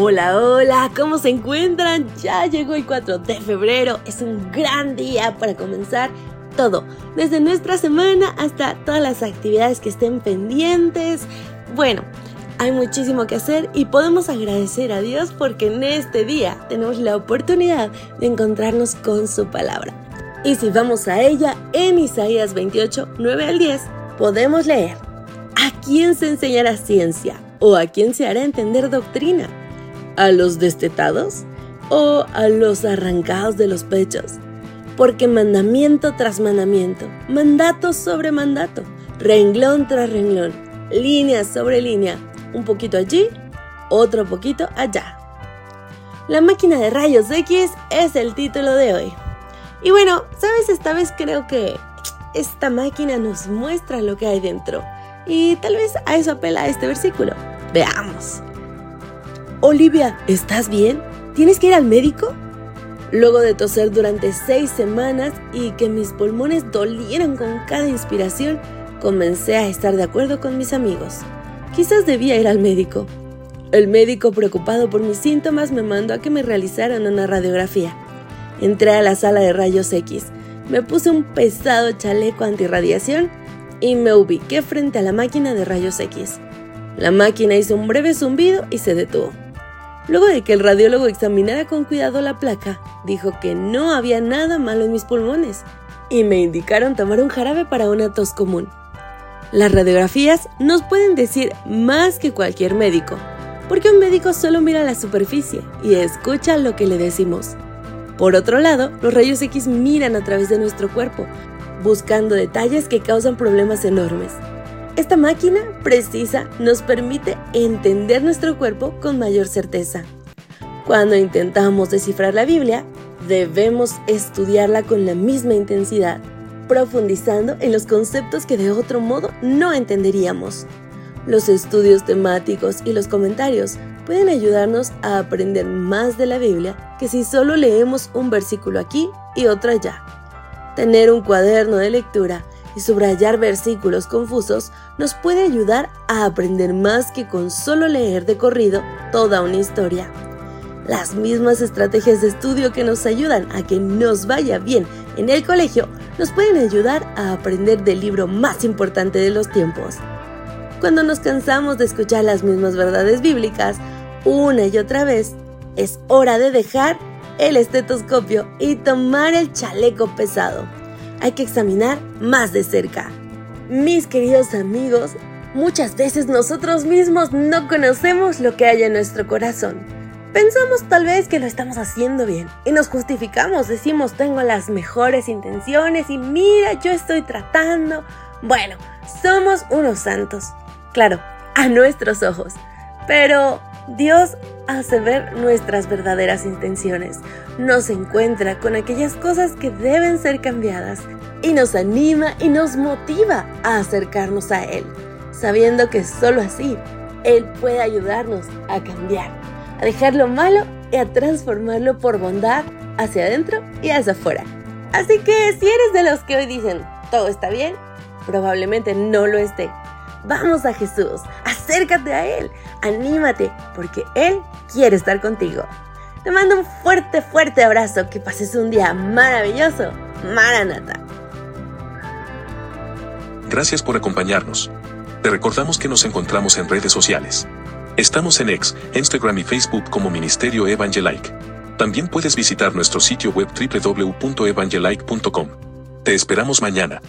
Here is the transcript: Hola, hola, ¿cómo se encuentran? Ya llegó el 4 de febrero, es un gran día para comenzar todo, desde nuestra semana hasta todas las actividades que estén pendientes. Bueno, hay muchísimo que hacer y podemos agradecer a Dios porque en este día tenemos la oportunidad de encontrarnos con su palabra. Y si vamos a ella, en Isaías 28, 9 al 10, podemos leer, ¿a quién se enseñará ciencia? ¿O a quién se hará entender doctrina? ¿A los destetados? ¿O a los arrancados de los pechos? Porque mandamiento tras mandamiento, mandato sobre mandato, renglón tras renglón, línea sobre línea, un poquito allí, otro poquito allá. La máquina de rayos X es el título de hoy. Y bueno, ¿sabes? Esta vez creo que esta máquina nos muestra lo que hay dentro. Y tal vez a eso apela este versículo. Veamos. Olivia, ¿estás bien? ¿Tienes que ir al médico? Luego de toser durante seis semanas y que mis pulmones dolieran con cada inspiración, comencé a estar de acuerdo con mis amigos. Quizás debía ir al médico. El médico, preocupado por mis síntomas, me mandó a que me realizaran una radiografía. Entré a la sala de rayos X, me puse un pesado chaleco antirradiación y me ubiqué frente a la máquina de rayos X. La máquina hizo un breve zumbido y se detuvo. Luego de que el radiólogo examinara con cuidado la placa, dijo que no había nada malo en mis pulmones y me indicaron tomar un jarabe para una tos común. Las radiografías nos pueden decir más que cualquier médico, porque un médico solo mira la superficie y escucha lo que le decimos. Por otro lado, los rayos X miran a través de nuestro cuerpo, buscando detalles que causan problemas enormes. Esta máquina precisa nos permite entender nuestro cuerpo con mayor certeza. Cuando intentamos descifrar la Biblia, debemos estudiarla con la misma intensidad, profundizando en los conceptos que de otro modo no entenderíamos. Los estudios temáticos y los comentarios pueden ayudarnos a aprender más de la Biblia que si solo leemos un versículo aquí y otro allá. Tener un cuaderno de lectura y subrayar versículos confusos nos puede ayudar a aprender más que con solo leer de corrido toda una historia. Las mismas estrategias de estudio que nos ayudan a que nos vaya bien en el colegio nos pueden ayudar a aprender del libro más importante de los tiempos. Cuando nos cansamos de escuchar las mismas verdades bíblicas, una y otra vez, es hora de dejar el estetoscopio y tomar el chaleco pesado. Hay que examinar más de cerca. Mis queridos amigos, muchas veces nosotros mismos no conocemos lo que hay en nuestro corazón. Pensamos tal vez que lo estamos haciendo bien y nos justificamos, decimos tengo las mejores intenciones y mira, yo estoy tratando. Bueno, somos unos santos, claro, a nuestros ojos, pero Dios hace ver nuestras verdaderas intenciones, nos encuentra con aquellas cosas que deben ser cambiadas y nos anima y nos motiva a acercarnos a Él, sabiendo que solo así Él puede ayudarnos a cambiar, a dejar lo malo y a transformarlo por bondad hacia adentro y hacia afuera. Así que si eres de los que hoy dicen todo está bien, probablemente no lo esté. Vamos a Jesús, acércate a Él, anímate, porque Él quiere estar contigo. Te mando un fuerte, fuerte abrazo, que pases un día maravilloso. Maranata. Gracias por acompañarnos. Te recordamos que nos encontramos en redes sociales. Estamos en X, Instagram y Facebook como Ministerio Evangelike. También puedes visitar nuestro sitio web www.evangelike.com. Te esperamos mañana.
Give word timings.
Hola, 0.00 0.38
hola, 0.38 0.92
¿cómo 0.96 1.18
se 1.18 1.28
encuentran? 1.28 2.06
Ya 2.22 2.46
llegó 2.46 2.76
el 2.76 2.86
4 2.86 3.18
de 3.18 3.40
febrero, 3.40 3.98
es 4.06 4.22
un 4.22 4.52
gran 4.52 4.94
día 4.94 5.36
para 5.38 5.56
comenzar 5.56 6.10
todo, 6.56 6.84
desde 7.16 7.40
nuestra 7.40 7.78
semana 7.78 8.28
hasta 8.38 8.76
todas 8.84 9.02
las 9.02 9.24
actividades 9.24 9.80
que 9.80 9.88
estén 9.88 10.20
pendientes. 10.20 11.22
Bueno, 11.74 12.04
hay 12.58 12.70
muchísimo 12.70 13.26
que 13.26 13.34
hacer 13.34 13.68
y 13.74 13.86
podemos 13.86 14.28
agradecer 14.28 14.92
a 14.92 15.00
Dios 15.00 15.32
porque 15.36 15.66
en 15.66 15.82
este 15.82 16.24
día 16.24 16.64
tenemos 16.68 16.98
la 16.98 17.16
oportunidad 17.16 17.90
de 18.20 18.26
encontrarnos 18.26 18.94
con 18.94 19.26
su 19.26 19.46
palabra. 19.46 19.92
Y 20.44 20.54
si 20.54 20.70
vamos 20.70 21.08
a 21.08 21.20
ella, 21.22 21.56
en 21.72 21.98
Isaías 21.98 22.54
28, 22.54 23.08
9 23.18 23.44
al 23.44 23.58
10, 23.58 23.82
podemos 24.16 24.64
leer, 24.64 24.96
¿a 25.56 25.72
quién 25.84 26.14
se 26.14 26.28
enseñará 26.28 26.76
ciencia? 26.76 27.40
¿O 27.58 27.74
a 27.74 27.88
quién 27.88 28.14
se 28.14 28.28
hará 28.28 28.44
entender 28.44 28.90
doctrina? 28.90 29.48
¿A 30.18 30.32
los 30.32 30.58
destetados? 30.58 31.44
¿O 31.90 32.26
a 32.34 32.48
los 32.48 32.84
arrancados 32.84 33.56
de 33.56 33.68
los 33.68 33.84
pechos? 33.84 34.32
Porque 34.96 35.28
mandamiento 35.28 36.16
tras 36.16 36.40
mandamiento, 36.40 37.06
mandato 37.28 37.92
sobre 37.92 38.32
mandato, 38.32 38.82
renglón 39.20 39.86
tras 39.86 40.10
renglón, 40.10 40.52
línea 40.90 41.44
sobre 41.44 41.80
línea, 41.80 42.18
un 42.52 42.64
poquito 42.64 42.98
allí, 42.98 43.28
otro 43.90 44.24
poquito 44.24 44.68
allá. 44.74 45.20
La 46.26 46.40
máquina 46.40 46.80
de 46.80 46.90
rayos 46.90 47.30
X 47.30 47.70
es 47.90 48.16
el 48.16 48.34
título 48.34 48.74
de 48.74 48.94
hoy. 48.94 49.12
Y 49.84 49.92
bueno, 49.92 50.24
¿sabes? 50.36 50.68
Esta 50.68 50.94
vez 50.94 51.12
creo 51.16 51.46
que 51.46 51.76
esta 52.34 52.70
máquina 52.70 53.18
nos 53.18 53.46
muestra 53.46 54.02
lo 54.02 54.16
que 54.16 54.26
hay 54.26 54.40
dentro. 54.40 54.82
Y 55.26 55.54
tal 55.56 55.76
vez 55.76 55.94
a 56.06 56.16
eso 56.16 56.32
apela 56.32 56.66
este 56.66 56.88
versículo. 56.88 57.34
Veamos. 57.72 58.42
Olivia, 59.60 60.16
¿estás 60.28 60.68
bien? 60.68 61.02
¿Tienes 61.34 61.58
que 61.58 61.66
ir 61.66 61.74
al 61.74 61.84
médico? 61.84 62.32
Luego 63.10 63.40
de 63.40 63.54
toser 63.54 63.90
durante 63.90 64.32
seis 64.32 64.70
semanas 64.70 65.32
y 65.52 65.72
que 65.72 65.88
mis 65.88 66.12
pulmones 66.12 66.70
dolieran 66.70 67.36
con 67.36 67.58
cada 67.66 67.88
inspiración, 67.88 68.60
comencé 69.00 69.56
a 69.56 69.66
estar 69.66 69.96
de 69.96 70.04
acuerdo 70.04 70.40
con 70.40 70.58
mis 70.58 70.72
amigos. 70.72 71.22
Quizás 71.74 72.06
debía 72.06 72.36
ir 72.36 72.46
al 72.46 72.60
médico. 72.60 73.08
El 73.72 73.88
médico, 73.88 74.30
preocupado 74.30 74.88
por 74.88 75.00
mis 75.00 75.18
síntomas, 75.18 75.72
me 75.72 75.82
mandó 75.82 76.14
a 76.14 76.18
que 76.18 76.30
me 76.30 76.44
realizaran 76.44 77.04
una 77.04 77.26
radiografía. 77.26 77.96
Entré 78.60 78.92
a 78.92 79.02
la 79.02 79.16
sala 79.16 79.40
de 79.40 79.52
rayos 79.52 79.92
X, 79.92 80.26
me 80.70 80.82
puse 80.82 81.10
un 81.10 81.24
pesado 81.24 81.90
chaleco 81.92 82.44
antirradiación 82.44 83.28
y 83.80 83.96
me 83.96 84.14
ubiqué 84.14 84.62
frente 84.62 85.00
a 85.00 85.02
la 85.02 85.12
máquina 85.12 85.52
de 85.52 85.64
rayos 85.64 85.98
X. 85.98 86.38
La 86.96 87.10
máquina 87.10 87.56
hizo 87.56 87.74
un 87.74 87.88
breve 87.88 88.14
zumbido 88.14 88.64
y 88.70 88.78
se 88.78 88.94
detuvo. 88.94 89.32
Luego 90.08 90.26
de 90.26 90.42
que 90.42 90.54
el 90.54 90.60
radiólogo 90.60 91.06
examinara 91.06 91.66
con 91.66 91.84
cuidado 91.84 92.20
la 92.22 92.38
placa, 92.38 92.80
dijo 93.04 93.32
que 93.40 93.54
no 93.54 93.92
había 93.92 94.20
nada 94.20 94.58
malo 94.58 94.86
en 94.86 94.92
mis 94.92 95.04
pulmones 95.04 95.64
y 96.08 96.24
me 96.24 96.40
indicaron 96.40 96.96
tomar 96.96 97.20
un 97.20 97.28
jarabe 97.28 97.66
para 97.66 97.90
una 97.90 98.12
tos 98.12 98.32
común. 98.32 98.68
Las 99.52 99.72
radiografías 99.72 100.48
nos 100.58 100.82
pueden 100.82 101.14
decir 101.14 101.52
más 101.66 102.18
que 102.18 102.32
cualquier 102.32 102.74
médico, 102.74 103.16
porque 103.68 103.90
un 103.90 103.98
médico 103.98 104.32
solo 104.32 104.62
mira 104.62 104.82
la 104.82 104.94
superficie 104.94 105.62
y 105.82 105.94
escucha 105.94 106.56
lo 106.56 106.74
que 106.74 106.86
le 106.86 106.96
decimos. 106.96 107.56
Por 108.16 108.34
otro 108.34 108.58
lado, 108.58 108.90
los 109.02 109.12
rayos 109.12 109.40
X 109.42 109.66
miran 109.66 110.16
a 110.16 110.24
través 110.24 110.48
de 110.48 110.58
nuestro 110.58 110.88
cuerpo, 110.88 111.26
buscando 111.82 112.34
detalles 112.34 112.88
que 112.88 113.00
causan 113.00 113.36
problemas 113.36 113.84
enormes. 113.84 114.32
Esta 114.98 115.16
máquina 115.16 115.60
precisa 115.84 116.50
nos 116.58 116.82
permite 116.82 117.38
entender 117.52 118.20
nuestro 118.20 118.58
cuerpo 118.58 118.98
con 119.00 119.16
mayor 119.16 119.46
certeza. 119.46 120.02
Cuando 120.88 121.14
intentamos 121.14 121.90
descifrar 121.90 122.34
la 122.34 122.44
Biblia, 122.44 122.82
debemos 123.28 123.92
estudiarla 124.08 124.82
con 124.82 125.06
la 125.06 125.14
misma 125.14 125.54
intensidad, 125.54 126.20
profundizando 126.66 127.56
en 127.60 127.70
los 127.70 127.86
conceptos 127.86 128.44
que 128.44 128.56
de 128.56 128.72
otro 128.72 128.98
modo 128.98 129.30
no 129.40 129.72
entenderíamos. 129.72 130.66
Los 131.28 131.48
estudios 131.48 132.04
temáticos 132.04 132.78
y 132.84 132.92
los 132.92 133.06
comentarios 133.06 133.78
pueden 134.04 134.28
ayudarnos 134.28 134.90
a 135.02 135.20
aprender 135.20 135.64
más 135.64 136.18
de 136.18 136.26
la 136.26 136.38
Biblia 136.38 136.96
que 136.98 137.06
si 137.06 137.22
solo 137.22 137.54
leemos 137.54 138.10
un 138.14 138.30
versículo 138.30 138.80
aquí 138.80 139.08
y 139.36 139.46
otro 139.46 139.70
allá. 139.70 140.02
Tener 140.74 141.12
un 141.12 141.22
cuaderno 141.22 141.76
de 141.76 141.90
lectura 141.90 142.44
y 142.78 142.80
subrayar 142.80 143.38
versículos 143.38 144.06
confusos 144.06 144.70
nos 144.98 145.12
puede 145.14 145.42
ayudar 145.42 145.90
a 146.06 146.24
aprender 146.24 146.72
más 146.74 147.10
que 147.10 147.26
con 147.26 147.50
solo 147.50 147.88
leer 147.88 148.24
de 148.24 148.36
corrido 148.36 148.84
toda 149.10 149.42
una 149.42 149.56
historia. 149.56 150.08
Las 150.86 151.16
mismas 151.16 151.60
estrategias 151.60 152.20
de 152.20 152.28
estudio 152.28 152.70
que 152.72 152.84
nos 152.84 153.04
ayudan 153.04 153.50
a 153.50 153.66
que 153.66 153.80
nos 153.80 154.26
vaya 154.28 154.60
bien 154.60 154.86
en 155.16 155.28
el 155.28 155.44
colegio 155.44 155.88
nos 156.20 156.30
pueden 156.30 156.56
ayudar 156.56 157.02
a 157.16 157.32
aprender 157.32 157.82
del 157.82 157.98
libro 157.98 158.28
más 158.28 158.62
importante 158.62 159.18
de 159.18 159.30
los 159.30 159.50
tiempos. 159.50 159.96
Cuando 160.78 161.02
nos 161.02 161.18
cansamos 161.18 161.78
de 161.78 161.86
escuchar 161.86 162.22
las 162.22 162.44
mismas 162.44 162.76
verdades 162.76 163.22
bíblicas, 163.22 163.78
una 164.24 164.66
y 164.66 164.78
otra 164.78 165.02
vez, 165.02 165.34
es 165.74 165.98
hora 166.06 166.38
de 166.38 166.52
dejar 166.52 166.96
el 167.38 167.56
estetoscopio 167.56 168.48
y 168.60 168.76
tomar 168.76 169.34
el 169.34 169.52
chaleco 169.52 170.14
pesado. 170.14 170.77
Hay 171.20 171.32
que 171.32 171.42
examinar 171.42 171.98
más 172.20 172.52
de 172.52 172.62
cerca. 172.62 173.10
Mis 173.68 174.06
queridos 174.06 174.54
amigos, 174.54 175.12
muchas 175.54 175.96
veces 175.96 176.26
nosotros 176.26 176.84
mismos 176.84 177.32
no 177.32 177.66
conocemos 177.68 178.40
lo 178.40 178.56
que 178.56 178.66
hay 178.66 178.84
en 178.84 178.92
nuestro 178.92 179.26
corazón. 179.26 179.80
Pensamos 180.32 180.84
tal 180.88 181.06
vez 181.06 181.26
que 181.26 181.40
lo 181.40 181.46
estamos 181.46 181.76
haciendo 181.78 182.24
bien 182.24 182.48
y 182.64 182.70
nos 182.70 182.88
justificamos, 182.88 183.66
decimos 183.66 184.12
tengo 184.12 184.42
las 184.42 184.68
mejores 184.68 185.28
intenciones 185.28 186.10
y 186.10 186.18
mira, 186.18 186.74
yo 186.74 186.92
estoy 186.92 187.22
tratando. 187.22 188.04
Bueno, 188.42 188.76
somos 189.22 189.64
unos 189.70 189.98
santos, 189.98 190.44
claro, 190.92 191.18
a 191.54 191.68
nuestros 191.68 192.22
ojos, 192.22 192.54
pero 193.08 193.60
Dios 193.96 194.36
hace 194.68 195.00
ver 195.00 195.32
nuestras 195.32 195.88
verdaderas 195.88 196.44
intenciones, 196.44 197.18
nos 197.58 197.88
encuentra 197.90 198.60
con 198.60 198.76
aquellas 198.76 199.14
cosas 199.14 199.52
que 199.52 199.70
deben 199.70 200.18
ser 200.18 200.40
cambiadas 200.40 201.00
y 201.42 201.54
nos 201.54 201.74
anima 201.74 202.34
y 202.38 202.50
nos 202.50 202.76
motiva 202.76 203.46
a 203.64 203.78
acercarnos 203.78 204.52
a 204.52 204.62
Él, 204.64 204.84
sabiendo 205.32 205.88
que 205.88 206.04
solo 206.04 206.42
así 206.42 206.76
Él 207.24 207.46
puede 207.60 207.80
ayudarnos 207.80 208.46
a 208.68 208.84
cambiar, 208.84 209.30
a 209.80 209.84
dejar 209.84 210.14
lo 210.14 210.28
malo 210.28 210.64
y 210.92 210.96
a 210.96 211.10
transformarlo 211.10 211.98
por 211.98 212.18
bondad 212.18 212.64
hacia 212.98 213.24
adentro 213.24 213.62
y 213.80 213.90
hacia 213.90 214.12
afuera. 214.12 214.44
Así 214.92 215.18
que 215.20 215.56
si 215.58 215.66
eres 215.66 215.92
de 215.94 216.02
los 216.02 216.20
que 216.20 216.36
hoy 216.36 216.46
dicen 216.46 216.82
todo 217.10 217.28
está 217.28 217.48
bien, 217.48 217.74
probablemente 218.26 218.94
no 218.94 219.26
lo 219.26 219.38
esté. 219.38 219.70
Vamos 220.24 220.66
a 220.66 220.74
Jesús, 220.74 221.22
acércate 221.68 222.12
a 222.12 222.26
Él, 222.26 222.50
anímate, 222.82 223.52
porque 223.74 224.04
Él 224.14 224.40
quiere 224.72 224.96
estar 224.96 225.20
contigo. 225.20 225.64
Te 226.24 226.30
mando 226.30 226.58
un 226.58 226.66
fuerte, 226.82 227.22
fuerte 227.22 227.62
abrazo, 227.62 228.08
que 228.10 228.20
pases 228.20 228.54
un 228.54 228.70
día 228.70 228.94
maravilloso. 228.94 229.92
Maranata. 230.34 231.00
Gracias 233.48 233.82
por 233.82 233.96
acompañarnos. 233.96 234.70
Te 235.22 235.30
recordamos 235.30 235.78
que 235.78 235.88
nos 235.88 236.04
encontramos 236.04 236.58
en 236.58 236.68
redes 236.68 236.92
sociales. 236.92 237.46
Estamos 237.96 238.40
en 238.40 238.50
X, 238.50 238.76
Instagram 238.94 239.38
y 239.38 239.44
Facebook 239.44 239.88
como 239.90 240.10
Ministerio 240.10 240.66
Evangelike. 240.66 241.32
También 241.76 242.08
puedes 242.08 242.36
visitar 242.36 242.74
nuestro 242.74 243.00
sitio 243.00 243.30
web 243.30 243.48
www.evangelike.com. 243.48 245.48
Te 246.04 246.14
esperamos 246.14 246.60
mañana. 246.60 247.00